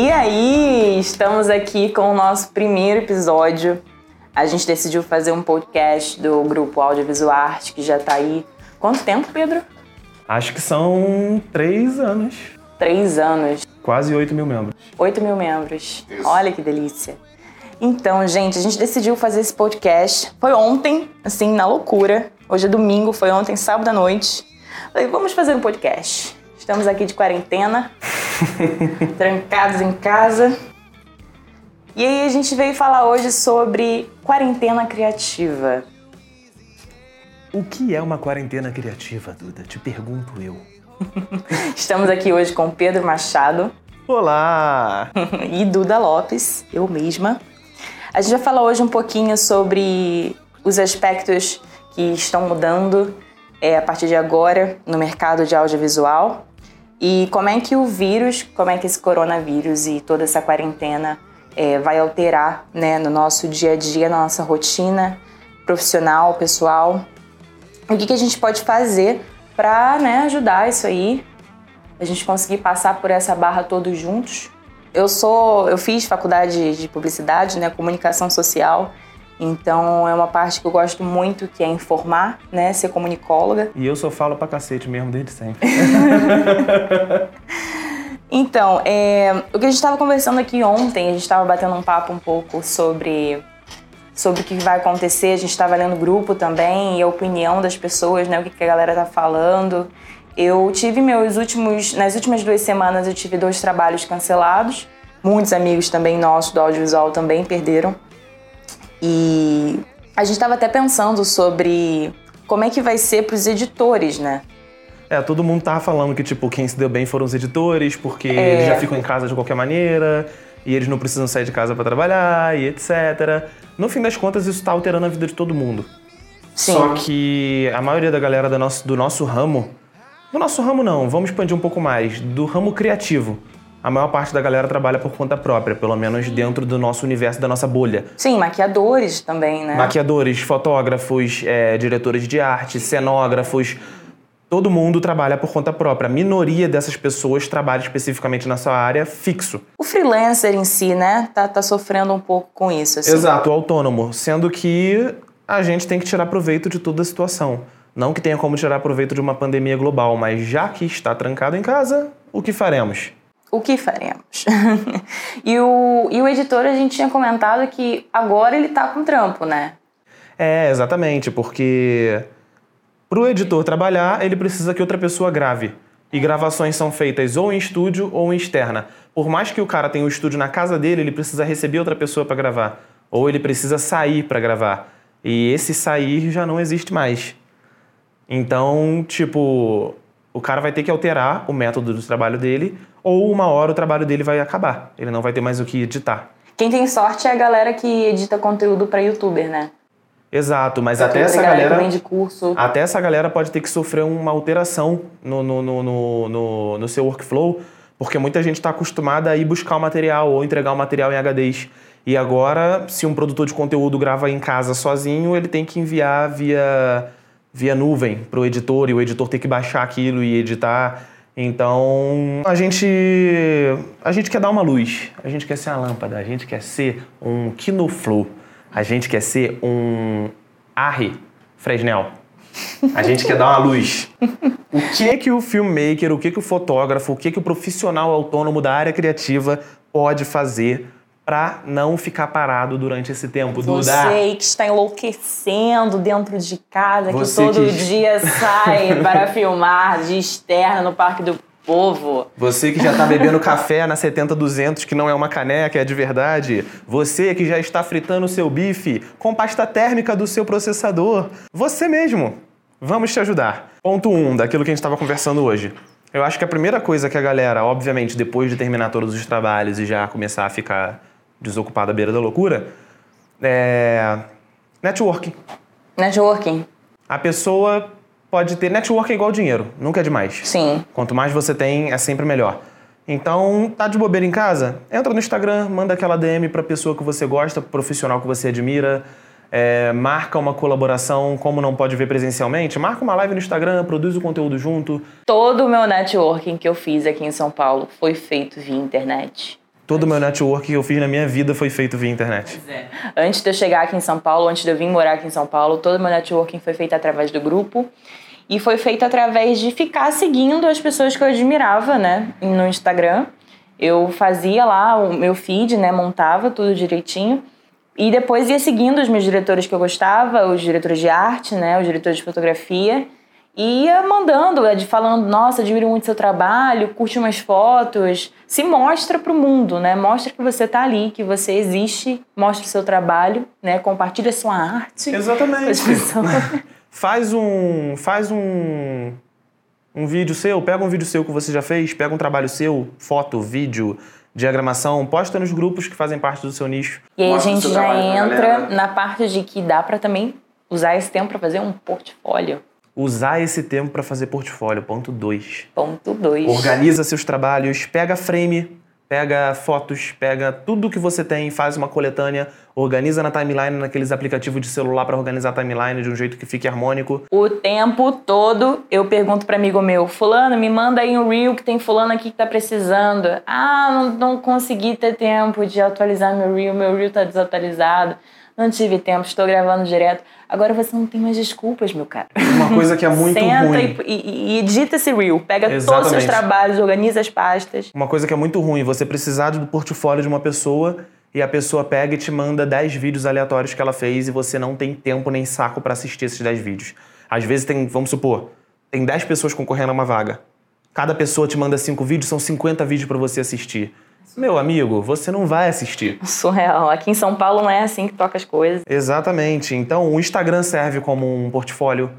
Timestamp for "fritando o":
257.82-258.28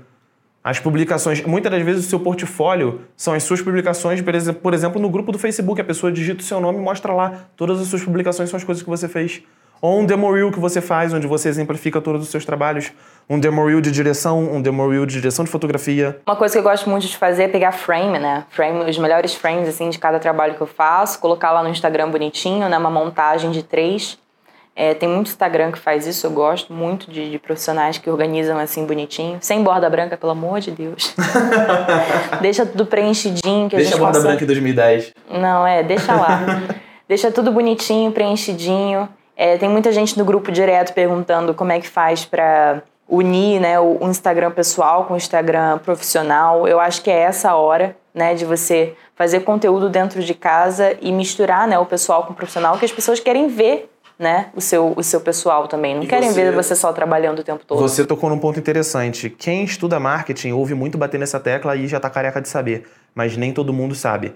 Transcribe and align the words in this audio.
As 0.64 0.78
publicações, 0.78 1.42
muitas 1.46 1.72
das 1.72 1.82
vezes 1.82 2.06
o 2.06 2.10
seu 2.10 2.20
portfólio 2.20 3.02
são 3.16 3.34
as 3.34 3.44
suas 3.44 3.62
publicações, 3.62 4.22
por 4.62 4.74
exemplo, 4.74 5.02
no 5.02 5.10
grupo 5.10 5.32
do 5.32 5.40
Facebook, 5.40 5.80
a 5.80 5.86
pessoa 5.86 6.12
digita 6.12 6.42
o 6.42 6.44
seu 6.44 6.60
nome 6.60 6.78
e 6.78 6.82
mostra 6.82 7.14
lá 7.14 7.46
todas 7.56 7.80
as 7.80 7.88
suas 7.88 8.04
publicações 8.04 8.50
são 8.50 8.58
as 8.58 8.64
coisas 8.64 8.84
que 8.84 8.90
você 8.90 9.08
fez. 9.08 9.42
Ou 9.82 10.00
um 10.00 10.06
demo 10.06 10.32
reel 10.32 10.52
que 10.52 10.60
você 10.60 10.82
faz, 10.82 11.14
onde 11.14 11.26
você 11.26 11.48
exemplifica 11.48 12.02
todos 12.02 12.24
os 12.24 12.30
seus 12.30 12.46
trabalhos. 12.46 12.92
Um 13.30 13.40
demo 13.40 13.66
reel 13.66 13.80
de 13.80 13.92
direção, 13.92 14.40
um 14.40 14.62
demo 14.62 14.88
reel 14.90 15.06
de 15.06 15.14
direção 15.14 15.46
de 15.46 15.52
fotografia. 15.52 16.20
Uma 16.28 16.36
coisa 16.36 16.54
que 16.54 16.60
eu 16.60 16.64
gosto 16.64 16.90
muito 16.90 17.08
de 17.08 17.16
fazer 17.16 17.44
é 17.44 17.48
pegar 17.48 17.72
frame, 17.72 18.20
né? 18.20 18.46
Frame, 18.50 18.90
os 18.90 18.98
melhores 18.98 19.34
frames, 19.34 19.70
assim, 19.70 19.90
de 19.90 20.00
cada 20.00 20.20
trabalho 20.20 20.56
que 20.56 20.62
eu 20.62 20.68
faço. 20.68 21.20
Colocar 21.20 21.52
lá 21.52 21.64
no 21.64 21.70
Instagram 21.70 22.10
bonitinho, 22.10 22.68
né? 22.68 22.78
Uma 22.78 22.90
montagem 22.90 23.52
de 23.52 23.64
três. 23.64 24.18
É, 24.76 24.94
tem 24.94 25.10
muito 25.10 25.28
Instagram 25.28 25.74
que 25.74 25.78
faz 25.78 26.08
isso, 26.08 26.26
eu 26.26 26.32
gosto 26.32 26.72
muito 26.72 27.12
de, 27.12 27.32
de, 27.32 27.38
profissionais 27.38 27.98
que 27.98 28.10
organizam 28.10 28.58
assim 28.58 28.86
bonitinho. 28.86 29.38
Sem 29.42 29.62
borda 29.62 29.90
branca, 29.90 30.16
pelo 30.16 30.32
amor 30.32 30.62
de 30.62 30.72
Deus. 30.72 31.14
deixa 32.40 32.66
tudo 32.66 32.86
preenchidinho. 32.86 33.70
Que 33.70 33.76
deixa 33.76 33.96
a, 33.96 33.98
a 33.98 34.00
borda 34.00 34.22
branca 34.22 34.42
em 34.42 34.48
2010. 34.48 35.14
Não, 35.30 35.68
é, 35.68 35.84
deixa 35.84 36.16
lá. 36.16 36.64
deixa 37.10 37.30
tudo 37.30 37.52
bonitinho, 37.52 38.10
preenchidinho. 38.12 39.10
É, 39.40 39.58
tem 39.58 39.70
muita 39.70 39.90
gente 39.94 40.20
no 40.20 40.26
grupo 40.26 40.52
direto 40.52 40.94
perguntando 40.94 41.54
como 41.54 41.72
é 41.72 41.80
que 41.80 41.88
faz 41.88 42.26
para 42.26 42.84
unir 43.08 43.62
né, 43.62 43.80
o 43.80 43.98
Instagram 44.02 44.52
pessoal 44.52 45.06
com 45.06 45.14
o 45.14 45.18
Instagram 45.18 45.78
profissional. 45.78 46.68
Eu 46.68 46.78
acho 46.78 47.02
que 47.02 47.10
é 47.10 47.20
essa 47.20 47.56
hora 47.56 47.96
né, 48.14 48.36
de 48.36 48.44
você 48.44 48.96
fazer 49.16 49.40
conteúdo 49.46 49.90
dentro 49.90 50.22
de 50.22 50.34
casa 50.34 50.98
e 51.00 51.10
misturar 51.14 51.70
né, 51.70 51.80
o 51.80 51.86
pessoal 51.86 52.26
com 52.26 52.34
o 52.34 52.36
profissional, 52.36 52.78
que 52.78 52.84
as 52.84 52.92
pessoas 52.92 53.22
querem 53.22 53.48
ver 53.48 53.90
né, 54.20 54.48
o, 54.54 54.60
seu, 54.60 54.94
o 54.94 55.02
seu 55.02 55.22
pessoal 55.22 55.70
também. 55.70 55.96
Não 55.96 56.04
e 56.04 56.08
querem 56.08 56.34
você, 56.34 56.44
ver 56.44 56.54
você 56.54 56.76
só 56.76 56.92
trabalhando 56.92 57.40
o 57.40 57.44
tempo 57.44 57.64
todo. 57.66 57.80
Você 57.80 58.04
tocou 58.04 58.30
num 58.30 58.40
ponto 58.40 58.60
interessante. 58.60 59.30
Quem 59.30 59.64
estuda 59.64 60.02
marketing 60.02 60.52
ouve 60.52 60.74
muito 60.74 60.98
bater 60.98 61.18
nessa 61.18 61.40
tecla 61.40 61.78
e 61.78 61.88
já 61.88 61.96
está 61.96 62.10
careca 62.10 62.42
de 62.42 62.50
saber, 62.50 62.90
mas 63.16 63.38
nem 63.38 63.54
todo 63.54 63.72
mundo 63.72 63.96
sabe. 63.96 64.34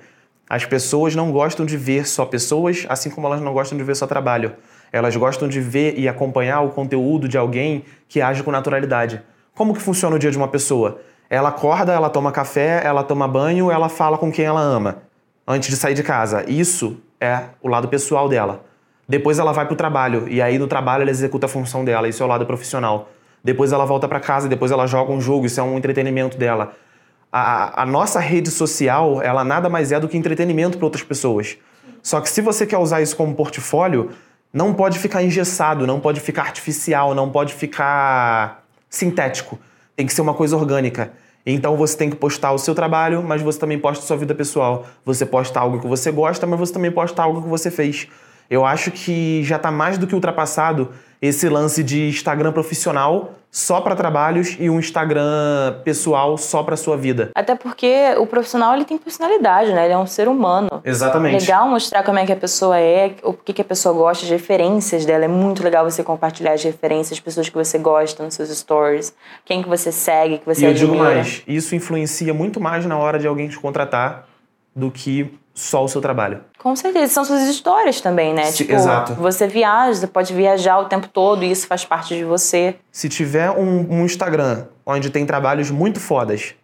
As 0.49 0.63
pessoas 0.65 1.13
não 1.13 1.29
gostam 1.29 1.65
de 1.65 1.75
ver 1.75 2.07
só 2.07 2.25
pessoas, 2.25 2.85
assim 2.87 3.09
como 3.09 3.27
elas 3.27 3.41
não 3.41 3.51
gostam 3.51 3.77
de 3.77 3.83
ver 3.83 3.97
só 3.97 4.07
trabalho. 4.07 4.53
Elas 4.93 5.15
gostam 5.15 5.47
de 5.47 5.59
ver 5.59 5.97
e 5.97 6.07
acompanhar 6.07 6.61
o 6.61 6.69
conteúdo 6.69 7.27
de 7.27 7.35
alguém 7.35 7.83
que 8.07 8.21
age 8.21 8.43
com 8.43 8.51
naturalidade. 8.51 9.23
Como 9.55 9.73
que 9.73 9.81
funciona 9.81 10.15
o 10.15 10.19
dia 10.19 10.29
de 10.29 10.37
uma 10.37 10.47
pessoa? 10.47 11.01
Ela 11.27 11.49
acorda, 11.49 11.91
ela 11.91 12.11
toma 12.11 12.31
café, 12.31 12.79
ela 12.85 13.03
toma 13.03 13.27
banho, 13.27 13.71
ela 13.71 13.89
fala 13.89 14.19
com 14.19 14.31
quem 14.31 14.45
ela 14.45 14.61
ama 14.61 15.01
antes 15.47 15.69
de 15.69 15.77
sair 15.77 15.95
de 15.95 16.03
casa. 16.03 16.45
Isso 16.47 16.97
é 17.19 17.39
o 17.59 17.67
lado 17.67 17.87
pessoal 17.87 18.29
dela. 18.29 18.63
Depois 19.09 19.39
ela 19.39 19.51
vai 19.51 19.65
para 19.65 19.73
o 19.73 19.75
trabalho 19.75 20.27
e 20.29 20.39
aí 20.39 20.59
no 20.59 20.67
trabalho 20.67 21.01
ela 21.01 21.11
executa 21.11 21.47
a 21.47 21.49
função 21.49 21.83
dela. 21.83 22.07
Isso 22.07 22.21
é 22.21 22.25
o 22.25 22.29
lado 22.29 22.45
profissional. 22.45 23.09
Depois 23.43 23.71
ela 23.71 23.85
volta 23.85 24.07
para 24.07 24.19
casa, 24.19 24.47
depois 24.47 24.71
ela 24.71 24.85
joga 24.85 25.11
um 25.11 25.19
jogo. 25.19 25.47
Isso 25.47 25.59
é 25.59 25.63
um 25.63 25.75
entretenimento 25.75 26.37
dela. 26.37 26.73
A, 27.31 27.81
a 27.81 27.85
nossa 27.85 28.19
rede 28.19 28.51
social, 28.51 29.19
ela 29.23 29.43
nada 29.43 29.67
mais 29.69 29.91
é 29.91 29.99
do 29.99 30.07
que 30.07 30.15
entretenimento 30.15 30.77
para 30.77 30.85
outras 30.85 31.03
pessoas. 31.03 31.57
Só 32.03 32.21
que 32.21 32.29
se 32.29 32.41
você 32.41 32.63
quer 32.65 32.77
usar 32.77 33.01
isso 33.01 33.17
como 33.17 33.33
portfólio, 33.33 34.11
não 34.53 34.71
pode 34.71 34.99
ficar 34.99 35.23
engessado, 35.23 35.87
não 35.87 35.99
pode 35.99 36.19
ficar 36.19 36.43
artificial, 36.43 37.15
não 37.15 37.31
pode 37.31 37.53
ficar 37.55 38.63
sintético. 38.87 39.57
Tem 39.95 40.05
que 40.05 40.13
ser 40.13 40.21
uma 40.21 40.35
coisa 40.35 40.55
orgânica. 40.55 41.11
Então 41.43 41.75
você 41.75 41.97
tem 41.97 42.09
que 42.09 42.15
postar 42.15 42.51
o 42.51 42.59
seu 42.59 42.75
trabalho, 42.75 43.23
mas 43.23 43.41
você 43.41 43.59
também 43.59 43.79
posta 43.79 44.03
a 44.03 44.07
sua 44.07 44.15
vida 44.15 44.35
pessoal. 44.35 44.85
Você 45.03 45.25
posta 45.25 45.59
algo 45.59 45.79
que 45.79 45.87
você 45.87 46.11
gosta, 46.11 46.45
mas 46.45 46.59
você 46.59 46.71
também 46.71 46.91
posta 46.91 47.21
algo 47.21 47.41
que 47.41 47.49
você 47.49 47.71
fez. 47.71 48.07
Eu 48.49 48.63
acho 48.63 48.91
que 48.91 49.43
já 49.43 49.55
está 49.55 49.71
mais 49.71 49.97
do 49.97 50.05
que 50.05 50.13
ultrapassado 50.13 50.91
esse 51.23 51.47
lance 51.47 51.81
de 51.81 52.09
Instagram 52.09 52.51
profissional 52.51 53.35
só 53.49 53.79
para 53.79 53.95
trabalhos 53.95 54.57
e 54.59 54.69
um 54.69 54.77
Instagram 54.77 55.79
pessoal 55.85 56.37
só 56.37 56.63
para 56.63 56.75
sua 56.75 56.97
vida. 56.97 57.29
Até 57.33 57.55
porque 57.55 58.13
o 58.17 58.27
profissional 58.27 58.75
ele 58.75 58.83
tem 58.83 58.97
personalidade, 58.97 59.71
né? 59.71 59.85
Ele 59.85 59.93
é 59.93 59.97
um 59.97 60.05
ser 60.05 60.27
humano. 60.27 60.81
Exatamente. 60.83 61.39
Legal 61.39 61.69
mostrar 61.69 62.03
como 62.03 62.19
é 62.19 62.25
que 62.25 62.33
a 62.33 62.35
pessoa 62.35 62.77
é, 62.77 63.15
o 63.23 63.31
que, 63.31 63.53
que 63.53 63.61
a 63.61 63.65
pessoa 63.65 63.93
gosta, 63.95 64.25
as 64.25 64.31
referências 64.31 65.05
dela. 65.05 65.23
É 65.23 65.27
muito 65.29 65.63
legal 65.63 65.89
você 65.89 66.03
compartilhar 66.03 66.53
as 66.53 66.63
referências, 66.63 67.13
as 67.13 67.19
pessoas 67.21 67.47
que 67.47 67.55
você 67.55 67.77
gosta 67.77 68.21
nos 68.21 68.33
seus 68.33 68.49
stories, 68.49 69.13
quem 69.45 69.63
que 69.63 69.69
você 69.69 69.93
segue, 69.93 70.39
que 70.39 70.45
você 70.45 70.61
E 70.61 70.65
eu 70.65 70.71
admira. 70.71 70.91
digo 70.93 71.01
mais, 71.01 71.41
isso 71.47 71.73
influencia 71.73 72.33
muito 72.33 72.59
mais 72.59 72.85
na 72.85 72.97
hora 72.97 73.17
de 73.17 73.27
alguém 73.27 73.47
te 73.47 73.57
contratar 73.57 74.27
do 74.75 74.91
que 74.91 75.31
só 75.53 75.83
o 75.83 75.87
seu 75.87 76.01
trabalho. 76.01 76.41
Com 76.57 76.75
certeza, 76.75 77.13
são 77.13 77.23
suas 77.23 77.43
histórias 77.43 78.01
também, 78.01 78.33
né? 78.33 78.45
Sim, 78.45 78.57
tipo, 78.57 78.73
exato. 78.73 79.13
Você 79.13 79.47
viaja, 79.47 79.99
você 79.99 80.07
pode 80.07 80.33
viajar 80.33 80.79
o 80.79 80.85
tempo 80.85 81.07
todo 81.07 81.43
e 81.43 81.51
isso 81.51 81.67
faz 81.67 81.85
parte 81.85 82.15
de 82.15 82.23
você. 82.23 82.75
Se 82.91 83.07
tiver 83.07 83.51
um, 83.51 83.85
um 83.89 84.05
Instagram 84.05 84.65
onde 84.85 85.09
tem 85.09 85.25
trabalhos 85.25 85.69
muito 85.69 85.99
fodas 85.99 86.55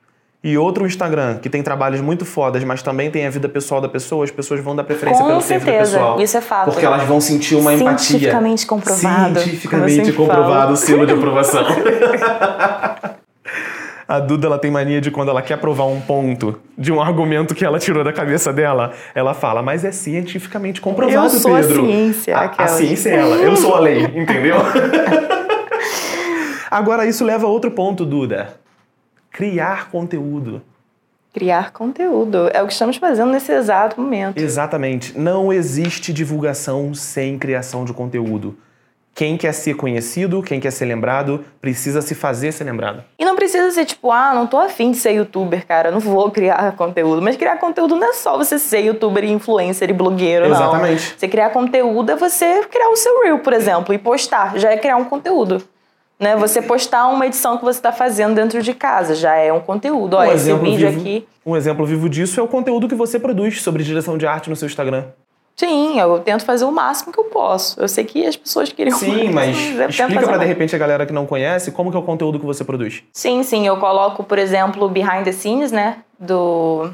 e 0.43 0.57
outro 0.57 0.87
Instagram 0.87 1.37
que 1.37 1.49
tem 1.49 1.61
trabalhos 1.61 2.01
muito 2.01 2.25
fodas, 2.25 2.63
mas 2.63 2.81
também 2.81 3.11
tem 3.11 3.27
a 3.27 3.29
vida 3.29 3.47
pessoal 3.49 3.81
da 3.81 3.89
pessoa, 3.89 4.23
as 4.23 4.31
pessoas 4.31 4.61
vão 4.61 4.75
dar 4.75 4.83
preferência 4.85 5.21
Com 5.21 5.29
pelo 5.29 5.41
certeza. 5.41 5.69
vida 5.69 5.79
pessoal. 5.79 6.21
Isso 6.21 6.37
é 6.37 6.41
fato. 6.41 6.71
Porque 6.71 6.85
elas 6.85 7.03
vão 7.03 7.21
sentir 7.21 7.55
uma 7.55 7.75
Cientificamente 7.77 7.85
empatia. 7.85 8.19
Cientificamente 8.19 8.65
comprovado. 8.65 9.39
Cientificamente 9.39 10.13
comprovado, 10.13 10.73
o 10.73 10.77
selo 10.77 11.05
de 11.05 11.13
aprovação. 11.13 11.63
A 14.09 14.19
Duda 14.19 14.47
ela 14.47 14.57
tem 14.57 14.71
mania 14.71 14.99
de 14.99 15.11
quando 15.11 15.29
ela 15.29 15.39
quer 15.39 15.59
provar 15.59 15.85
um 15.85 16.01
ponto 16.01 16.59
de 16.75 16.91
um 16.91 16.99
argumento 16.99 17.53
que 17.53 17.63
ela 17.63 17.77
tirou 17.77 18.03
da 18.03 18.11
cabeça 18.11 18.51
dela, 18.51 18.91
ela 19.13 19.35
fala, 19.35 19.61
mas 19.61 19.85
é 19.85 19.91
cientificamente 19.91 20.81
comprovado, 20.81 21.27
eu 21.27 21.39
sou 21.39 21.53
Pedro. 21.53 21.83
A 21.83 21.85
ciência, 21.85 22.35
a, 22.35 22.63
a 22.63 22.67
ciência 22.69 23.09
é 23.11 23.15
ela, 23.17 23.35
eu 23.35 23.55
sou 23.55 23.75
a 23.75 23.79
lei, 23.79 24.05
entendeu? 24.05 24.55
Agora 26.71 27.05
isso 27.05 27.23
leva 27.23 27.45
a 27.45 27.49
outro 27.49 27.69
ponto, 27.69 28.03
Duda. 28.03 28.55
Criar 29.29 29.91
conteúdo. 29.91 30.63
Criar 31.31 31.71
conteúdo. 31.71 32.49
É 32.51 32.63
o 32.63 32.65
que 32.65 32.73
estamos 32.73 32.97
fazendo 32.97 33.31
nesse 33.31 33.51
exato 33.51 34.01
momento. 34.01 34.39
Exatamente. 34.39 35.15
Não 35.15 35.53
existe 35.53 36.11
divulgação 36.11 36.95
sem 36.95 37.37
criação 37.37 37.85
de 37.85 37.93
conteúdo. 37.93 38.57
Quem 39.19 39.35
quer 39.35 39.51
ser 39.51 39.73
conhecido, 39.73 40.41
quem 40.41 40.61
quer 40.61 40.71
ser 40.71 40.85
lembrado, 40.85 41.43
precisa 41.59 42.01
se 42.01 42.15
fazer 42.15 42.53
ser 42.53 42.63
lembrado. 42.63 43.03
E 43.19 43.25
não 43.25 43.35
precisa 43.35 43.69
ser 43.69 43.83
tipo, 43.83 44.13
ah, 44.13 44.33
não 44.33 44.47
tô 44.47 44.57
afim 44.57 44.91
de 44.91 44.97
ser 44.97 45.11
youtuber, 45.11 45.67
cara, 45.67 45.91
não 45.91 45.99
vou 45.99 46.31
criar 46.31 46.71
conteúdo. 46.79 47.21
Mas 47.21 47.35
criar 47.35 47.57
conteúdo 47.57 47.97
não 47.97 48.11
é 48.11 48.13
só 48.13 48.37
você 48.37 48.57
ser 48.57 48.79
youtuber 48.79 49.25
e 49.25 49.29
influencer 49.29 49.89
e 49.89 49.93
blogueiro, 49.93 50.47
não. 50.47 50.55
Exatamente. 50.55 51.15
Você 51.17 51.27
criar 51.27 51.49
conteúdo 51.49 52.13
é 52.13 52.15
você 52.15 52.61
criar 52.71 52.87
o 52.87 52.95
seu 52.95 53.21
reel, 53.21 53.39
por 53.39 53.51
exemplo, 53.51 53.93
e 53.93 53.97
postar. 53.97 54.57
Já 54.57 54.71
é 54.71 54.77
criar 54.77 54.95
um 54.95 55.03
conteúdo. 55.03 55.61
Né? 56.17 56.37
Você 56.37 56.61
postar 56.61 57.09
uma 57.09 57.25
edição 57.27 57.57
que 57.57 57.65
você 57.65 57.77
está 57.79 57.91
fazendo 57.91 58.35
dentro 58.35 58.61
de 58.63 58.73
casa, 58.73 59.15
já 59.15 59.35
é 59.35 59.51
um 59.51 59.59
conteúdo. 59.59 60.15
Um 60.15 60.23
esse 60.23 60.33
exemplo 60.35 60.63
vídeo 60.63 60.89
vivo- 60.91 61.01
aqui. 61.01 61.27
Um 61.45 61.57
exemplo 61.57 61.85
vivo 61.85 62.07
disso 62.07 62.39
é 62.39 62.43
o 62.43 62.47
conteúdo 62.47 62.87
que 62.87 62.95
você 62.95 63.19
produz 63.19 63.61
sobre 63.61 63.83
direção 63.83 64.17
de 64.17 64.25
arte 64.25 64.49
no 64.49 64.55
seu 64.55 64.65
Instagram. 64.67 65.07
Sim, 65.59 65.99
eu 65.99 66.19
tento 66.19 66.45
fazer 66.45 66.63
o 66.63 66.71
máximo 66.71 67.11
que 67.11 67.19
eu 67.19 67.25
posso. 67.25 67.81
Eu 67.81 67.89
sei 67.89 68.05
que 68.05 68.25
as 68.25 68.37
pessoas 68.37 68.71
queriam 68.71 68.97
Sim, 68.97 69.29
mas 69.29 69.57
eu 69.71 69.77
tento 69.87 69.89
explica 69.89 70.33
o 70.33 70.39
de 70.39 70.45
repente 70.45 70.73
a 70.73 70.79
galera 70.79 71.05
que 71.05 71.11
não 71.11 71.25
conhece 71.25 71.69
como 71.73 71.91
que 71.91 71.97
é 71.97 71.99
o 71.99 72.03
conteúdo 72.03 72.39
que 72.39 72.45
você 72.45 72.63
produz. 72.63 73.03
Sim, 73.11 73.43
sim, 73.43 73.67
eu 73.67 73.75
coloco, 73.75 74.23
por 74.23 74.39
exemplo, 74.39 74.85
o 74.85 74.89
behind 74.89 75.25
the 75.25 75.33
scenes, 75.33 75.69
né? 75.69 75.97
Do. 76.17 76.89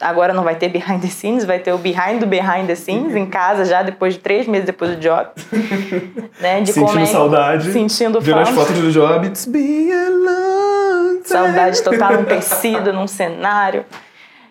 Agora 0.00 0.32
não 0.32 0.44
vai 0.44 0.54
ter 0.54 0.70
behind 0.70 1.02
the 1.02 1.08
scenes, 1.08 1.44
vai 1.44 1.58
ter 1.58 1.74
o 1.74 1.78
behind 1.78 2.18
do 2.18 2.26
behind 2.26 2.66
the 2.66 2.74
scenes 2.74 3.14
em 3.14 3.26
casa 3.26 3.66
já 3.66 3.82
depois 3.82 4.14
de 4.14 4.20
três 4.20 4.46
meses 4.46 4.64
depois 4.64 4.92
do 4.92 4.96
job. 4.96 5.28
né? 6.40 6.62
De 6.62 6.72
Sentindo 6.72 7.00
é 7.00 7.04
saudade. 7.04 7.70
Sentindo 7.70 8.18
Vendo 8.18 8.38
as 8.38 8.48
falta. 8.48 8.72
fotos 8.72 8.82
do 8.82 8.92
job. 8.92 9.26
It's 9.26 9.44
been 9.44 9.92
a 9.92 10.08
long 10.08 11.12
time. 11.16 11.24
Saudade 11.26 11.82
total 11.82 12.14
num 12.14 12.24
tecido, 12.24 12.94
num 12.94 13.06
cenário. 13.06 13.84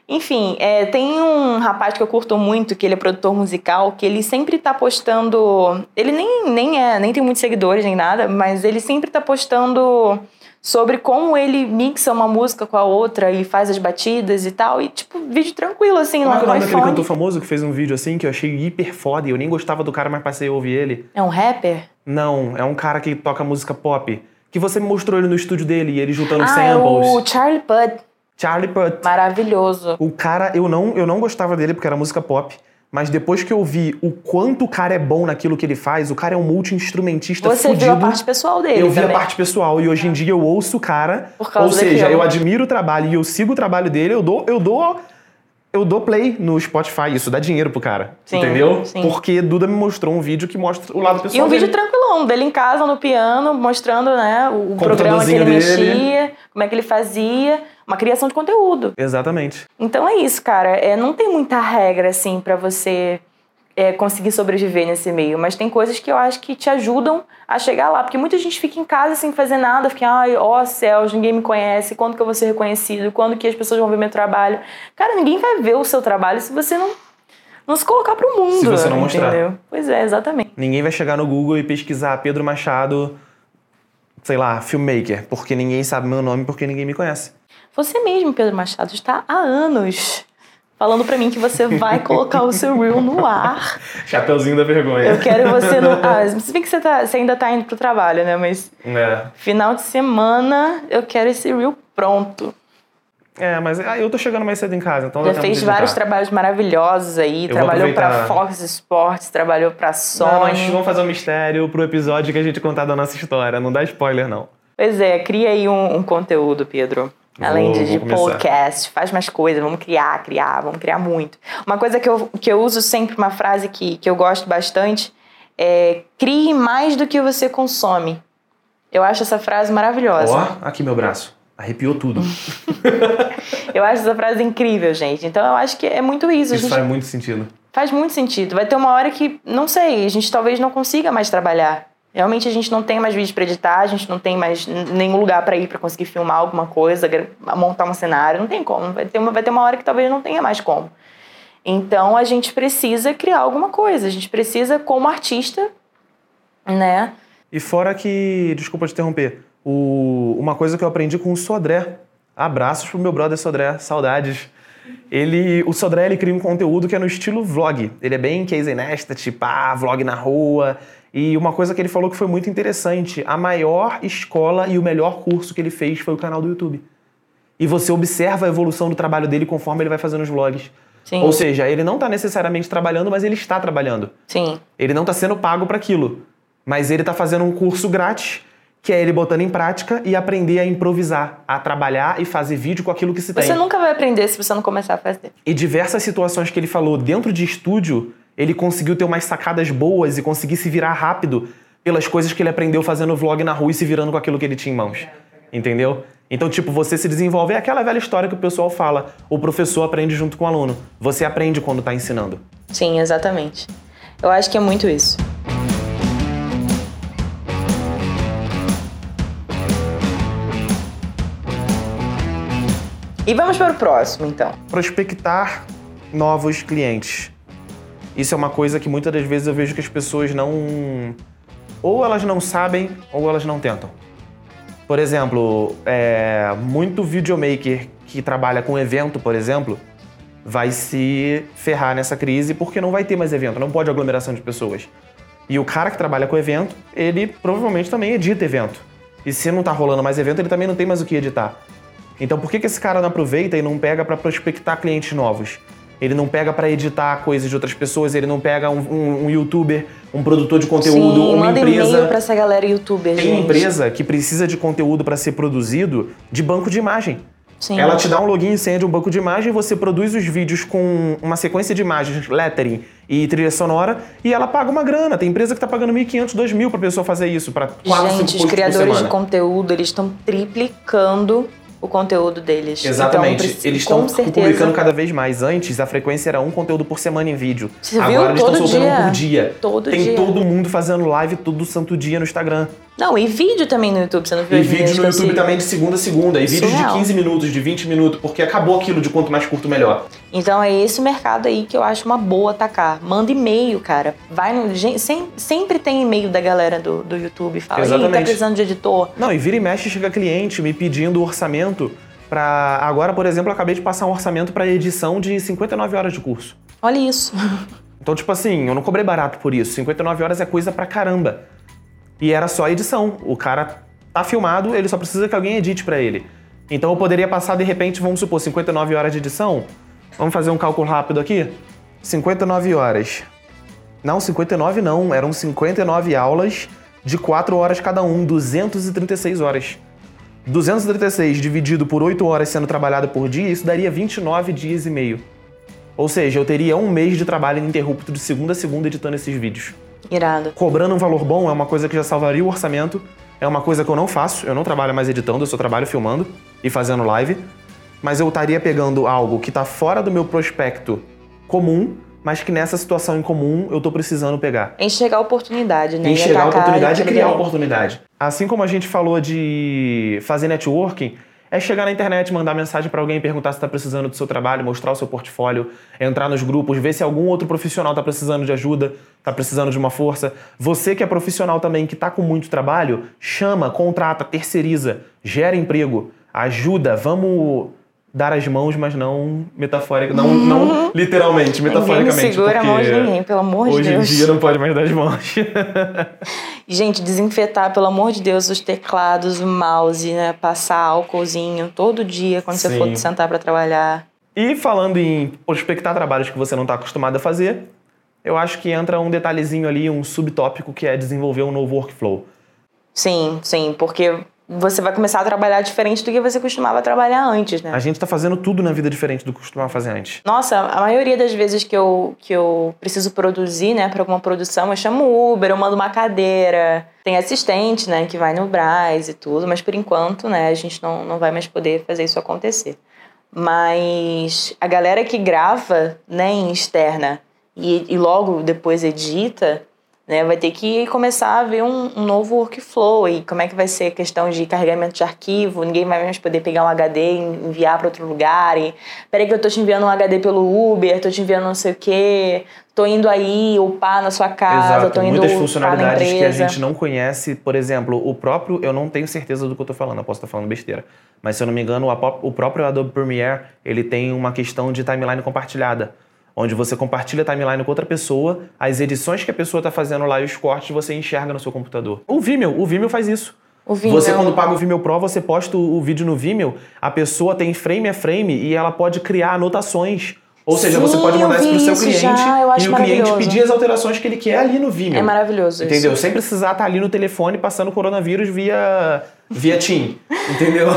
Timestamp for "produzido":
265.33-266.09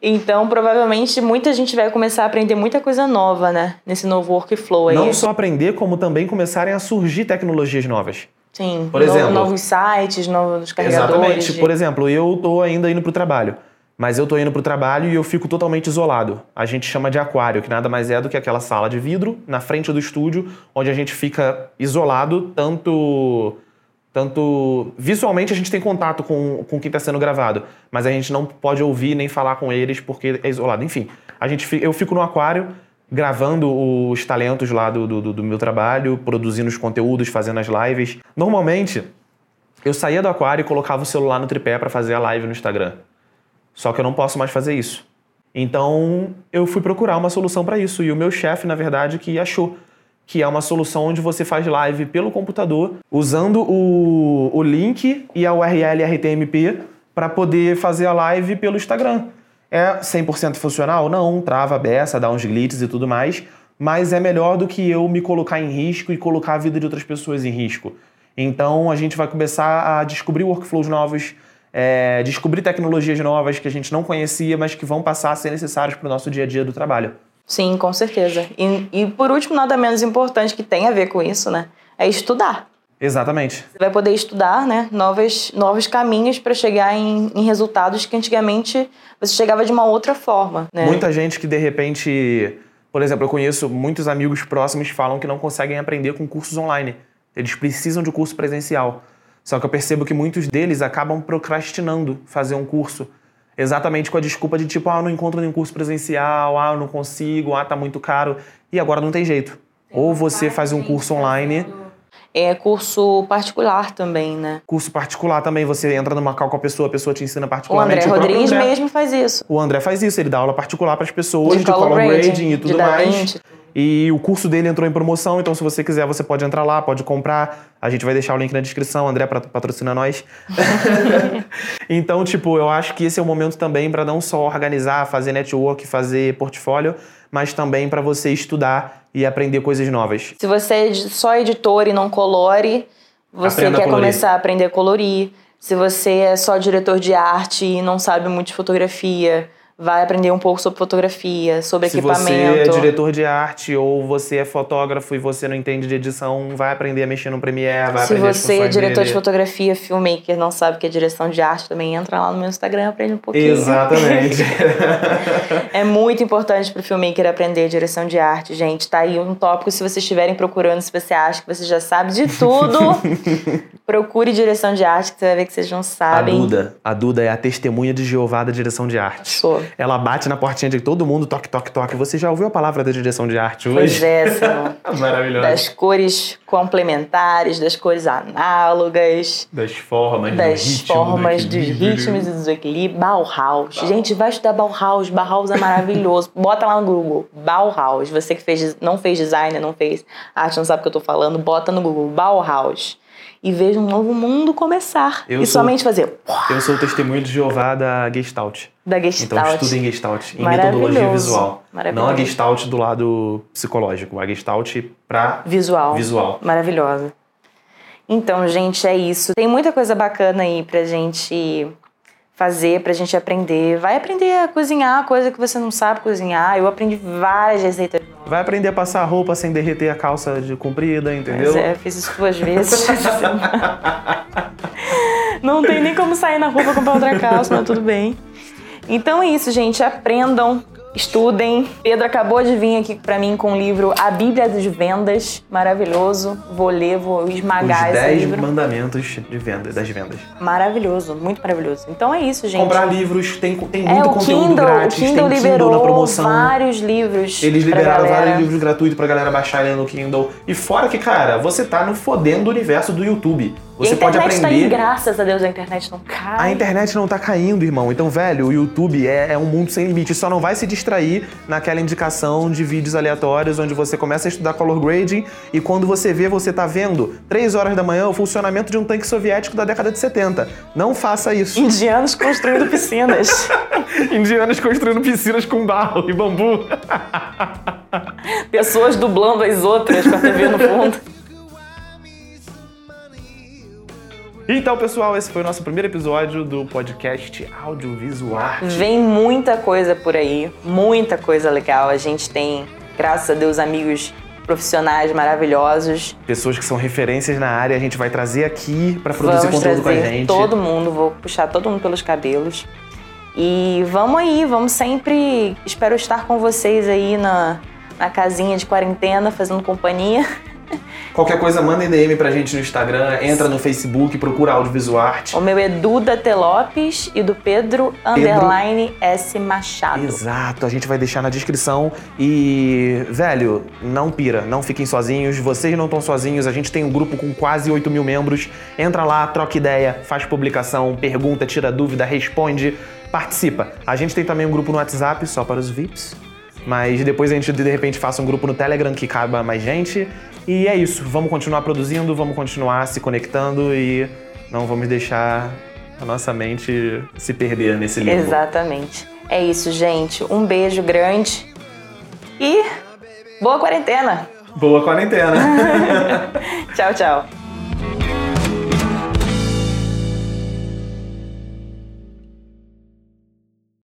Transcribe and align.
Então, 0.00 0.46
provavelmente, 0.48 1.20
muita 1.20 1.52
gente 1.52 1.76
vai 1.76 1.90
começar 1.90 2.22
a 2.22 2.26
aprender 2.26 2.54
muita 2.54 2.80
coisa 2.80 3.06
nova, 3.06 3.52
né? 3.52 3.76
Nesse 3.84 4.06
novo 4.06 4.32
workflow 4.32 4.88
aí. 4.88 4.94
Não 4.96 5.12
só 5.12 5.30
aprender, 5.30 5.74
como 5.74 5.96
também 5.98 6.26
começarem 6.26 6.72
a 6.72 6.78
surgir 6.78 7.24
tecnologias 7.26 7.84
novas. 7.84 8.26
Sim. 8.54 8.88
Por 8.90 9.00
no- 9.02 9.06
exemplo- 9.06 9.32
novos 9.32 9.60
sites, 9.60 10.26
novos 10.26 10.72
carregadores. 10.72 11.14
Exatamente. 11.14 11.52
de- 11.52 11.60
Por 11.60 11.70
exemplo, 11.70 12.08
eu 12.08 12.38
tô 12.42 12.62
ainda 12.62 12.90
indo 12.90 13.02
pro 13.02 13.12
trabalho. 13.12 13.54
Mas 14.00 14.16
eu 14.16 14.28
tô 14.28 14.38
indo 14.38 14.52
pro 14.52 14.62
trabalho 14.62 15.10
e 15.10 15.14
eu 15.16 15.24
fico 15.24 15.48
totalmente 15.48 15.88
isolado. 15.88 16.40
A 16.54 16.64
gente 16.64 16.86
chama 16.86 17.10
de 17.10 17.18
aquário, 17.18 17.60
que 17.60 17.68
nada 17.68 17.88
mais 17.88 18.12
é 18.12 18.20
do 18.20 18.28
que 18.28 18.36
aquela 18.36 18.60
sala 18.60 18.88
de 18.88 18.96
vidro 19.00 19.40
na 19.44 19.58
frente 19.58 19.92
do 19.92 19.98
estúdio, 19.98 20.48
onde 20.72 20.88
a 20.88 20.94
gente 20.94 21.12
fica 21.12 21.68
isolado, 21.80 22.52
tanto 22.54 23.56
tanto 24.12 24.92
visualmente 24.96 25.52
a 25.52 25.56
gente 25.56 25.70
tem 25.70 25.80
contato 25.80 26.22
com, 26.22 26.64
com 26.64 26.80
quem 26.80 26.88
está 26.88 26.98
sendo 26.98 27.18
gravado, 27.18 27.64
mas 27.90 28.06
a 28.06 28.10
gente 28.10 28.32
não 28.32 28.46
pode 28.46 28.82
ouvir 28.82 29.14
nem 29.14 29.28
falar 29.28 29.56
com 29.56 29.72
eles 29.72 30.00
porque 30.00 30.40
é 30.42 30.48
isolado. 30.48 30.84
Enfim, 30.84 31.08
a 31.38 31.48
gente, 31.48 31.68
eu 31.82 31.92
fico 31.92 32.14
no 32.14 32.22
aquário 32.22 32.68
gravando 33.10 33.72
os 34.10 34.24
talentos 34.24 34.70
lá 34.70 34.90
do, 34.90 35.06
do, 35.06 35.32
do 35.32 35.42
meu 35.42 35.58
trabalho, 35.58 36.18
produzindo 36.18 36.68
os 36.68 36.76
conteúdos, 36.76 37.28
fazendo 37.28 37.58
as 37.58 37.66
lives. 37.66 38.18
Normalmente, 38.36 39.02
eu 39.84 39.94
saía 39.94 40.22
do 40.22 40.28
aquário 40.28 40.62
e 40.62 40.64
colocava 40.64 41.02
o 41.02 41.06
celular 41.06 41.38
no 41.40 41.46
tripé 41.46 41.78
para 41.78 41.90
fazer 41.90 42.14
a 42.14 42.18
live 42.18 42.46
no 42.46 42.52
Instagram. 42.52 42.92
Só 43.78 43.92
que 43.92 44.00
eu 44.00 44.02
não 44.02 44.12
posso 44.12 44.40
mais 44.40 44.50
fazer 44.50 44.74
isso. 44.74 45.06
Então 45.54 46.34
eu 46.52 46.66
fui 46.66 46.82
procurar 46.82 47.16
uma 47.16 47.30
solução 47.30 47.64
para 47.64 47.78
isso 47.78 48.02
e 48.02 48.10
o 48.10 48.16
meu 48.16 48.28
chefe, 48.28 48.66
na 48.66 48.74
verdade, 48.74 49.20
que 49.20 49.38
achou 49.38 49.78
que 50.26 50.42
é 50.42 50.48
uma 50.48 50.60
solução 50.60 51.04
onde 51.04 51.20
você 51.20 51.44
faz 51.44 51.64
live 51.64 52.04
pelo 52.06 52.32
computador 52.32 52.96
usando 53.08 53.62
o, 53.62 54.50
o 54.52 54.62
link 54.64 55.26
e 55.32 55.46
a 55.46 55.54
URL 55.54 56.02
RTMP 56.02 56.80
para 57.14 57.28
poder 57.28 57.76
fazer 57.76 58.06
a 58.06 58.12
live 58.12 58.56
pelo 58.56 58.76
Instagram. 58.76 59.26
É 59.70 59.98
100% 60.00 60.56
funcional? 60.56 61.08
Não, 61.08 61.40
trava 61.40 61.78
beça, 61.78 62.18
dá 62.18 62.28
uns 62.28 62.44
glitches 62.44 62.82
e 62.82 62.88
tudo 62.88 63.06
mais, 63.06 63.44
mas 63.78 64.12
é 64.12 64.18
melhor 64.18 64.56
do 64.56 64.66
que 64.66 64.90
eu 64.90 65.08
me 65.08 65.20
colocar 65.20 65.60
em 65.60 65.70
risco 65.70 66.12
e 66.12 66.16
colocar 66.16 66.54
a 66.54 66.58
vida 66.58 66.80
de 66.80 66.86
outras 66.86 67.04
pessoas 67.04 67.44
em 67.44 67.50
risco. 67.50 67.92
Então 68.36 68.90
a 68.90 68.96
gente 68.96 69.16
vai 69.16 69.28
começar 69.28 70.00
a 70.00 70.02
descobrir 70.02 70.42
workflows 70.42 70.88
novos, 70.88 71.36
é, 71.80 72.24
descobrir 72.24 72.60
tecnologias 72.60 73.20
novas 73.20 73.60
que 73.60 73.68
a 73.68 73.70
gente 73.70 73.92
não 73.92 74.02
conhecia, 74.02 74.58
mas 74.58 74.74
que 74.74 74.84
vão 74.84 75.00
passar 75.00 75.30
a 75.30 75.36
ser 75.36 75.52
necessárias 75.52 75.96
para 75.96 76.06
o 76.06 76.08
nosso 76.08 76.28
dia 76.28 76.42
a 76.42 76.46
dia 76.46 76.64
do 76.64 76.72
trabalho. 76.72 77.12
Sim, 77.46 77.76
com 77.78 77.92
certeza. 77.92 78.44
E, 78.58 78.88
e 78.92 79.06
por 79.06 79.30
último, 79.30 79.54
nada 79.54 79.76
menos 79.76 80.02
importante 80.02 80.56
que 80.56 80.64
tem 80.64 80.88
a 80.88 80.90
ver 80.90 81.06
com 81.06 81.22
isso, 81.22 81.52
né? 81.52 81.68
É 81.96 82.08
estudar. 82.08 82.68
Exatamente. 83.00 83.64
Você 83.70 83.78
vai 83.78 83.90
poder 83.92 84.12
estudar 84.12 84.66
né, 84.66 84.88
novos, 84.90 85.52
novos 85.54 85.86
caminhos 85.86 86.40
para 86.40 86.52
chegar 86.52 86.96
em, 86.96 87.30
em, 87.32 87.44
resultados 87.44 88.04
que 88.04 88.16
antigamente 88.16 88.90
você 89.20 89.34
chegava 89.34 89.64
de 89.64 89.70
uma 89.70 89.84
outra 89.84 90.16
forma. 90.16 90.66
Né? 90.74 90.84
Muita 90.84 91.12
gente 91.12 91.38
que 91.38 91.46
de 91.46 91.58
repente, 91.58 92.58
por 92.90 93.02
exemplo, 93.02 93.24
eu 93.24 93.28
conheço 93.28 93.68
muitos 93.68 94.08
amigos 94.08 94.42
próximos 94.42 94.88
que 94.88 94.94
falam 94.94 95.20
que 95.20 95.28
não 95.28 95.38
conseguem 95.38 95.78
aprender 95.78 96.14
com 96.14 96.26
cursos 96.26 96.58
online. 96.58 96.96
Eles 97.36 97.54
precisam 97.54 98.02
de 98.02 98.10
curso 98.10 98.34
presencial. 98.34 99.04
Só 99.48 99.58
que 99.58 99.64
eu 99.64 99.70
percebo 99.70 100.04
que 100.04 100.12
muitos 100.12 100.46
deles 100.46 100.82
acabam 100.82 101.22
procrastinando 101.22 102.20
fazer 102.26 102.54
um 102.54 102.66
curso. 102.66 103.08
Exatamente 103.56 104.10
com 104.10 104.18
a 104.18 104.20
desculpa 104.20 104.58
de 104.58 104.66
tipo, 104.66 104.90
ah, 104.90 104.98
eu 104.98 105.02
não 105.02 105.10
encontro 105.10 105.40
nenhum 105.40 105.54
curso 105.54 105.72
presencial, 105.72 106.58
ah, 106.58 106.74
eu 106.74 106.78
não 106.78 106.86
consigo, 106.86 107.54
ah, 107.54 107.64
tá 107.64 107.74
muito 107.74 107.98
caro. 107.98 108.36
E 108.70 108.78
agora 108.78 109.00
não 109.00 109.10
tem 109.10 109.24
jeito. 109.24 109.58
Ou 109.90 110.14
você 110.14 110.50
faz 110.50 110.70
um 110.70 110.82
curso 110.82 111.14
online 111.14 111.64
é 112.34 112.54
curso 112.54 113.24
particular 113.28 113.92
também, 113.92 114.36
né? 114.36 114.60
Curso 114.66 114.90
particular 114.90 115.40
também, 115.40 115.64
você 115.64 115.94
entra 115.94 116.14
numa 116.14 116.34
call 116.34 116.50
com 116.50 116.56
a 116.56 116.60
pessoa, 116.60 116.86
a 116.86 116.90
pessoa 116.90 117.14
te 117.14 117.24
ensina 117.24 117.48
particularmente. 117.48 118.06
O 118.06 118.14
André 118.14 118.18
Rodrigues 118.18 118.52
André. 118.52 118.66
mesmo 118.66 118.88
faz 118.88 119.12
isso. 119.12 119.44
O 119.48 119.58
André 119.58 119.80
faz 119.80 120.02
isso, 120.02 120.20
ele 120.20 120.28
dá 120.28 120.38
aula 120.38 120.52
particular 120.52 120.96
para 120.96 121.04
as 121.04 121.10
pessoas 121.10 121.58
de, 121.58 121.64
de 121.64 121.72
color 121.72 121.94
grading, 121.94 122.20
grading 122.28 122.52
e 122.52 122.58
tudo 122.58 122.78
mais. 122.78 123.38
E 123.80 124.10
o 124.10 124.18
curso 124.18 124.48
dele 124.48 124.66
entrou 124.66 124.88
em 124.88 124.90
promoção, 124.90 125.38
então 125.38 125.54
se 125.54 125.62
você 125.62 125.84
quiser, 125.84 126.04
você 126.04 126.24
pode 126.24 126.44
entrar 126.44 126.64
lá, 126.64 126.82
pode 126.82 127.04
comprar. 127.04 127.76
A 127.80 127.88
gente 127.88 128.04
vai 128.04 128.12
deixar 128.12 128.34
o 128.34 128.36
link 128.36 128.52
na 128.52 128.60
descrição, 128.60 129.06
André 129.06 129.24
patrocina 129.24 129.94
nós. 129.94 130.24
então, 131.88 132.24
tipo, 132.24 132.58
eu 132.58 132.68
acho 132.68 132.92
que 132.94 133.04
esse 133.04 133.20
é 133.20 133.22
o 133.22 133.24
momento 133.24 133.56
também 133.56 133.88
para 133.88 134.04
não 134.04 134.20
só 134.20 134.40
organizar, 134.40 135.06
fazer 135.06 135.30
network, 135.30 135.86
fazer 135.86 136.36
portfólio, 136.38 136.96
mas 137.30 137.52
também 137.52 137.88
para 137.88 138.00
você 138.00 138.32
estudar 138.32 139.04
e 139.14 139.24
aprender 139.24 139.60
coisas 139.60 139.88
novas. 139.88 140.34
Se 140.40 140.46
você 140.48 140.74
é 140.74 140.94
só 140.94 141.36
editor 141.36 141.86
e 141.86 141.92
não 141.92 142.10
colore, 142.10 142.84
você 143.32 143.60
Aprenda 143.60 143.78
quer 143.78 143.88
a 143.88 143.90
começar 143.92 144.32
a 144.32 144.34
aprender 144.34 144.64
a 144.64 144.70
colorir. 144.70 145.30
Se 145.60 145.76
você 145.76 146.14
é 146.14 146.36
só 146.36 146.58
diretor 146.58 146.98
de 146.98 147.14
arte 147.14 147.64
e 147.64 147.80
não 147.80 147.96
sabe 147.96 148.28
muito 148.28 148.48
de 148.48 148.54
fotografia, 148.54 149.48
vai 149.80 150.02
aprender 150.02 150.32
um 150.32 150.40
pouco 150.40 150.60
sobre 150.60 150.76
fotografia, 150.76 151.62
sobre 151.62 151.88
Se 151.88 151.98
equipamento. 151.98 152.26
Se 152.26 152.64
você 152.64 152.68
é 152.68 152.68
diretor 152.68 153.12
de 153.12 153.24
arte 153.24 153.76
ou 153.76 154.04
você 154.04 154.38
é 154.38 154.44
fotógrafo 154.44 155.14
e 155.14 155.18
você 155.18 155.46
não 155.46 155.54
entende 155.54 155.86
de 155.86 155.94
edição, 155.94 156.48
vai 156.56 156.72
aprender 156.72 157.04
a 157.04 157.06
mexer 157.06 157.30
no 157.30 157.40
Premiere, 157.40 157.92
vai 157.92 158.04
Se 158.04 158.12
aprender 158.12 158.34
você 158.34 158.58
é 158.58 158.66
diretor 158.66 158.96
dele. 158.96 159.06
de 159.06 159.12
fotografia, 159.12 159.76
filmmaker, 159.76 160.36
não 160.36 160.50
sabe 160.50 160.78
o 160.78 160.80
que 160.80 160.86
é 160.86 160.90
direção 160.90 161.30
de 161.30 161.40
arte, 161.40 161.68
também 161.68 161.94
entra 161.94 162.20
lá 162.20 162.32
no 162.32 162.40
meu 162.40 162.48
Instagram 162.48 162.82
e 162.82 162.86
aprende 162.86 163.14
um 163.14 163.18
pouquinho. 163.18 163.52
Exatamente. 163.52 164.42
é 165.72 165.84
muito 165.84 166.24
importante 166.24 166.72
para 166.72 166.80
o 166.80 166.82
filmmaker 166.82 167.28
aprender 167.28 167.68
direção 167.68 168.04
de 168.04 168.18
arte, 168.18 168.54
gente. 168.54 168.90
Tá 168.90 168.98
aí 168.98 169.16
um 169.20 169.32
tópico 169.32 169.70
se 169.70 169.78
vocês 169.78 169.98
estiverem 169.98 170.34
procurando, 170.34 170.80
se 170.80 170.90
você 170.90 171.14
acha 171.14 171.40
que 171.40 171.46
você 171.46 171.64
já 171.64 171.78
sabe 171.78 172.12
de 172.12 172.26
tudo, 172.26 172.78
procure 173.86 174.32
direção 174.32 174.74
de 174.74 174.82
arte 174.82 175.12
que 175.12 175.20
você 175.20 175.26
vai 175.26 175.36
ver 175.36 175.46
que 175.46 175.52
vocês 175.52 175.70
não 175.70 175.84
sabem. 175.84 176.34
A 176.34 176.38
Duda, 176.38 176.76
a 176.82 176.94
Duda 176.94 177.22
é 177.22 177.28
a 177.28 177.36
testemunha 177.36 177.94
de 177.94 178.04
Jeová 178.04 178.42
da 178.42 178.50
direção 178.50 178.88
de 178.88 178.98
arte. 178.98 179.30
Sou. 179.30 179.67
Ela 179.76 179.98
bate 179.98 180.28
na 180.28 180.36
portinha 180.36 180.70
de 180.70 180.80
todo 180.80 181.04
mundo, 181.04 181.26
toque, 181.26 181.48
toque, 181.48 181.70
toque. 181.70 181.96
Você 181.96 182.18
já 182.18 182.30
ouviu 182.30 182.46
a 182.46 182.50
palavra 182.50 182.82
da 182.84 182.90
direção 182.90 183.26
de 183.26 183.38
arte 183.38 183.68
hoje? 183.68 183.78
Pois 183.78 184.02
é, 184.02 184.30
Senhor. 184.30 184.74
Maravilhoso. 184.98 185.46
Das 185.46 185.68
cores 185.68 186.38
complementares, 186.46 187.58
das 187.58 187.76
cores 187.76 188.06
análogas. 188.06 189.48
Das 189.52 189.72
formas, 189.72 190.36
das 190.36 190.80
do 190.80 190.86
formas, 190.86 191.44
dos 191.44 191.66
ritmos 191.66 192.26
e 192.26 192.30
dos 192.30 192.48
equilíbrios. 192.48 193.00
Bauhaus. 193.00 193.74
Gente, 193.74 194.14
vai 194.14 194.30
estudar 194.30 194.52
Bauhaus. 194.52 195.10
Bauhaus 195.10 195.50
é 195.50 195.56
maravilhoso. 195.56 196.30
Bota 196.36 196.66
lá 196.66 196.80
no 196.80 196.86
Google. 196.86 197.28
Bauhaus. 197.32 198.10
Você 198.10 198.34
que 198.34 198.42
fez, 198.42 198.76
não 198.80 198.96
fez 198.98 199.18
design, 199.18 199.58
não 199.58 199.72
fez 199.72 200.04
arte, 200.34 200.56
não 200.56 200.64
sabe 200.64 200.80
o 200.80 200.82
que 200.82 200.88
eu 200.88 200.92
tô 200.92 201.00
falando, 201.00 201.38
bota 201.38 201.72
no 201.72 201.80
Google. 201.80 202.08
Bauhaus 202.08 202.98
e 203.42 203.52
veja 203.52 203.78
um 203.78 203.86
novo 203.86 204.12
mundo 204.12 204.52
começar. 204.52 205.24
Eu 205.28 205.42
e 205.42 205.46
sou, 205.46 205.60
somente 205.60 205.84
fazer. 205.84 206.14
Eu 206.50 206.60
sou 206.60 206.74
o 206.74 206.78
testemunho 206.78 207.22
de 207.22 207.30
Jeová 207.30 207.74
da 207.74 208.10
Gestalt. 208.10 208.66
Da 208.84 208.98
Gestalt. 208.98 209.42
Então 209.42 209.54
estudem 209.54 209.84
Gestalt 209.84 210.34
em 210.34 210.44
metodologia 210.44 211.08
visual. 211.10 211.64
Não 211.94 212.08
a 212.08 212.16
Gestalt 212.16 212.66
do 212.66 212.76
lado 212.76 213.44
psicológico, 213.52 214.18
a 214.18 214.26
Gestalt 214.26 214.76
para 215.06 215.42
visual. 215.46 215.94
Visual. 215.94 216.38
Maravilhosa. 216.42 217.12
Então, 218.08 218.48
gente, 218.48 218.86
é 218.86 218.96
isso. 218.96 219.32
Tem 219.36 219.46
muita 219.46 219.70
coisa 219.70 219.94
bacana 219.94 220.42
aí 220.42 220.62
pra 220.62 220.84
gente 220.84 221.68
fazer 222.38 222.80
pra 222.82 222.92
gente 222.92 223.16
aprender. 223.16 223.78
Vai 223.78 223.96
aprender 223.96 224.32
a 224.38 224.48
cozinhar 224.48 225.04
coisa 225.06 225.30
que 225.30 225.38
você 225.38 225.58
não 225.58 225.72
sabe 225.72 226.00
cozinhar. 226.00 226.56
Eu 226.56 226.66
aprendi 226.66 226.96
várias 226.96 227.62
receitas. 227.62 228.00
Vai 228.28 228.40
aprender 228.40 228.68
a 228.68 228.72
passar 228.72 229.04
roupa 229.04 229.34
sem 229.34 229.52
derreter 229.52 229.88
a 229.88 229.94
calça 229.94 230.40
de 230.40 230.54
comprida, 230.54 231.14
entendeu? 231.14 231.54
Mas 231.54 231.56
é, 231.56 231.74
fiz 231.74 231.96
isso 231.96 232.12
duas 232.18 232.38
vezes. 232.38 232.86
não 235.42 235.62
tem 235.62 235.82
nem 235.82 235.94
como 235.94 236.14
sair 236.14 236.38
na 236.38 236.48
rua 236.48 236.62
pra 236.62 236.74
comprar 236.74 236.94
outra 236.94 237.18
calça, 237.18 237.56
mas 237.56 237.66
tudo 237.66 237.80
bem. 237.80 238.16
Então 238.86 239.22
é 239.22 239.28
isso, 239.28 239.50
gente. 239.50 239.82
Aprendam 239.82 240.62
Estudem. 240.98 241.64
Pedro 241.80 242.04
acabou 242.04 242.42
de 242.42 242.56
vir 242.56 242.76
aqui 242.76 242.96
para 242.96 243.20
mim 243.20 243.36
com 243.36 243.52
o 243.52 243.56
livro 243.56 243.94
A 243.96 244.10
Bíblia 244.10 244.48
das 244.48 244.64
Vendas, 244.64 245.44
maravilhoso. 245.48 246.36
Vou 246.52 246.68
ler, 246.70 246.98
vou 246.98 247.28
esmagar 247.28 247.90
Os 247.90 247.94
esse 247.94 248.04
10 248.04 248.20
livro. 248.22 248.42
mandamentos 248.42 249.20
de 249.30 249.38
venda, 249.38 249.72
das 249.72 249.88
vendas. 249.88 250.18
Maravilhoso, 250.40 251.14
muito 251.14 251.40
maravilhoso. 251.40 251.86
Então 251.88 252.12
é 252.12 252.20
isso, 252.20 252.48
gente. 252.48 252.60
Comprar 252.60 252.86
livros, 252.86 253.36
tem, 253.36 253.56
tem 253.56 253.86
é, 253.86 253.92
muito 253.92 254.10
conteúdo 254.10 254.48
Kindle, 254.48 254.66
grátis, 254.66 254.98
o 254.98 255.00
Kindle 255.00 255.28
tem 255.28 255.36
liberou 255.36 255.68
Kindle 255.68 255.70
na 255.70 255.78
promoção. 255.78 256.24
vários 256.24 256.80
livros. 256.80 257.42
Eles 257.44 257.62
liberaram 257.62 258.08
vários 258.08 258.38
livros 258.38 258.58
gratuitos 258.58 258.96
pra 258.96 259.06
galera 259.06 259.30
baixarem 259.30 259.76
no 259.76 259.86
Kindle. 259.86 260.32
E 260.48 260.54
fora 260.54 260.88
que, 260.88 260.98
cara, 260.98 261.38
você 261.38 261.64
tá 261.64 261.86
no 261.86 261.94
fodendo 261.94 262.50
universo 262.50 262.92
do 262.92 263.04
YouTube. 263.04 263.54
Você 263.78 263.96
pode 263.96 264.18
aprender. 264.18 264.40
Tá 264.40 264.48
aí, 264.48 264.68
graças 264.68 265.20
a 265.20 265.24
Deus 265.24 265.42
a 265.42 265.48
internet 265.48 265.90
não 265.90 266.00
cai. 266.00 266.36
A 266.38 266.50
internet 266.50 266.94
não 266.96 267.06
tá 267.06 267.18
caindo, 267.18 267.64
irmão. 267.64 267.92
Então, 267.92 268.10
velho, 268.10 268.46
o 268.46 268.52
YouTube 268.52 269.06
é, 269.06 269.32
é 269.32 269.38
um 269.38 269.44
mundo 269.44 269.70
sem 269.70 269.86
limite. 269.86 270.14
Só 270.14 270.28
não 270.28 270.40
vai 270.40 270.56
se 270.56 270.66
distrair 270.66 271.28
naquela 271.46 271.80
indicação 271.80 272.50
de 272.50 272.64
vídeos 272.64 272.96
aleatórios 272.96 273.58
onde 273.58 273.74
você 273.74 273.96
começa 273.96 274.26
a 274.26 274.30
estudar 274.30 274.54
color 274.54 274.80
grading 274.80 275.24
e 275.52 275.60
quando 275.60 275.86
você 275.86 276.12
vê, 276.12 276.28
você 276.28 276.52
tá 276.52 276.66
vendo 276.66 277.14
3 277.28 277.54
horas 277.54 277.76
da 277.76 277.82
manhã 277.82 278.08
o 278.08 278.12
funcionamento 278.12 278.70
de 278.72 278.78
um 278.78 278.84
tanque 278.84 279.06
soviético 279.06 279.56
da 279.56 279.64
década 279.64 279.92
de 279.92 279.98
70. 279.98 280.48
Não 280.74 280.94
faça 280.94 281.32
isso. 281.32 281.60
Indianos 281.60 282.14
construindo 282.14 282.68
piscinas. 282.68 283.48
Indianos 284.10 284.58
construindo 284.58 285.00
piscinas 285.00 285.44
com 285.44 285.64
barro 285.64 286.10
e 286.10 286.12
bambu. 286.12 286.66
Pessoas 288.50 288.96
dublando 288.96 289.44
as 289.44 289.62
outras 289.62 290.06
com 290.06 290.16
a 290.16 290.18
TV 290.18 290.48
no 290.48 290.58
fundo. 290.58 290.98
Então, 294.50 294.78
pessoal, 294.78 295.14
esse 295.14 295.30
foi 295.30 295.42
o 295.42 295.44
nosso 295.44 295.62
primeiro 295.62 295.88
episódio 295.88 296.42
do 296.42 296.64
podcast 296.64 297.46
Audiovisual. 297.62 298.40
Vem 298.62 298.98
muita 298.98 299.58
coisa 299.58 299.94
por 299.94 300.16
aí, 300.16 300.50
muita 300.64 301.18
coisa 301.18 301.50
legal. 301.50 301.90
A 301.90 301.98
gente 301.98 302.30
tem, 302.30 302.64
graças 302.96 303.28
a 303.28 303.38
Deus, 303.38 303.58
amigos 303.58 304.14
profissionais 304.46 305.12
maravilhosos. 305.12 306.16
Pessoas 306.26 306.58
que 306.58 306.64
são 306.64 306.78
referências 306.78 307.38
na 307.38 307.50
área, 307.50 307.76
a 307.76 307.78
gente 307.78 307.98
vai 307.98 308.08
trazer 308.08 308.46
aqui 308.46 308.98
para 309.02 309.12
produzir 309.12 309.48
vamos 309.48 309.56
conteúdo 309.56 309.82
com 309.82 309.88
a 309.90 309.94
gente. 309.94 310.26
Todo 310.26 310.56
mundo, 310.56 310.92
vou 310.92 311.10
puxar 311.10 311.46
todo 311.48 311.68
mundo 311.68 311.82
pelos 311.82 312.00
cabelos. 312.00 312.66
E 313.36 313.84
vamos 313.88 314.18
aí, 314.18 314.46
vamos 314.46 314.72
sempre. 314.72 315.58
Espero 315.66 315.94
estar 315.94 316.26
com 316.26 316.38
vocês 316.38 316.88
aí 316.88 317.18
na, 317.18 317.60
na 317.98 318.08
casinha 318.08 318.56
de 318.56 318.64
quarentena, 318.64 319.30
fazendo 319.30 319.62
companhia. 319.62 320.26
Qualquer 321.12 321.40
coisa, 321.40 321.60
manda 321.60 321.88
DM 321.88 322.14
pra 322.16 322.30
gente 322.30 322.54
no 322.54 322.60
Instagram, 322.60 323.18
entra 323.22 323.48
no 323.48 323.58
Facebook, 323.58 324.16
procura 324.18 324.52
Audiovisual 324.52 325.00
Arte. 325.00 325.36
O 325.36 325.40
meu 325.40 325.58
é 325.58 325.68
Duda 325.68 326.16
T. 326.16 326.32
Lopes 326.34 327.10
e 327.14 327.22
do 327.22 327.34
Pedro, 327.34 327.92
Pedro 327.92 328.20
underline 328.20 328.94
S. 329.00 329.38
Machado. 329.38 330.04
Exato, 330.04 330.64
a 330.64 330.68
gente 330.68 330.86
vai 330.86 330.96
deixar 330.96 331.20
na 331.22 331.28
descrição. 331.28 331.90
E, 332.18 333.04
velho, 333.10 333.64
não 333.82 334.10
pira, 334.10 334.42
não 334.42 334.62
fiquem 334.62 334.86
sozinhos, 334.86 335.38
vocês 335.38 335.76
não 335.76 335.86
estão 335.86 336.00
sozinhos, 336.00 336.46
a 336.46 336.52
gente 336.52 336.70
tem 336.70 336.84
um 336.84 336.90
grupo 336.90 337.16
com 337.16 337.34
quase 337.34 337.70
8 337.70 337.90
mil 337.90 338.04
membros. 338.04 338.48
Entra 338.78 339.04
lá, 339.04 339.26
troca 339.26 339.56
ideia, 339.56 340.00
faz 340.04 340.24
publicação, 340.24 340.96
pergunta, 341.00 341.44
tira 341.46 341.72
dúvida, 341.72 342.04
responde. 342.04 342.76
participa. 343.10 343.72
A 343.86 343.96
gente 343.96 344.14
tem 344.14 344.24
também 344.24 344.46
um 344.46 344.50
grupo 344.50 344.70
no 344.70 344.78
WhatsApp 344.78 345.26
só 345.26 345.44
para 345.44 345.58
os 345.58 345.70
VIPs, 345.70 346.14
mas 346.66 347.02
depois 347.02 347.32
a 347.32 347.34
gente 347.34 347.50
de 347.52 347.62
repente 347.62 347.98
faça 347.98 348.20
um 348.22 348.26
grupo 348.26 348.46
no 348.46 348.54
Telegram 348.54 348.92
que 348.92 349.06
caiba 349.06 349.42
mais 349.42 349.62
gente. 349.62 350.06
E 350.48 350.66
é 350.66 350.74
isso, 350.74 351.04
vamos 351.04 351.28
continuar 351.28 351.60
produzindo, 351.60 352.14
vamos 352.14 352.34
continuar 352.34 352.86
se 352.88 353.00
conectando 353.00 353.74
e 353.74 354.08
não 354.50 354.66
vamos 354.66 354.88
deixar 354.88 355.52
a 356.00 356.06
nossa 356.06 356.32
mente 356.32 357.04
se 357.18 357.34
perder 357.34 357.76
nesse 357.76 358.00
livro. 358.00 358.18
Exatamente. 358.18 359.06
É 359.28 359.44
isso, 359.44 359.70
gente. 359.70 360.24
Um 360.24 360.46
beijo 360.46 360.82
grande 360.82 361.52
e 362.40 362.64
boa 363.42 363.58
quarentena. 363.58 364.26
Boa 364.56 364.82
quarentena. 364.82 365.36
tchau, 366.74 366.94
tchau. 366.94 367.47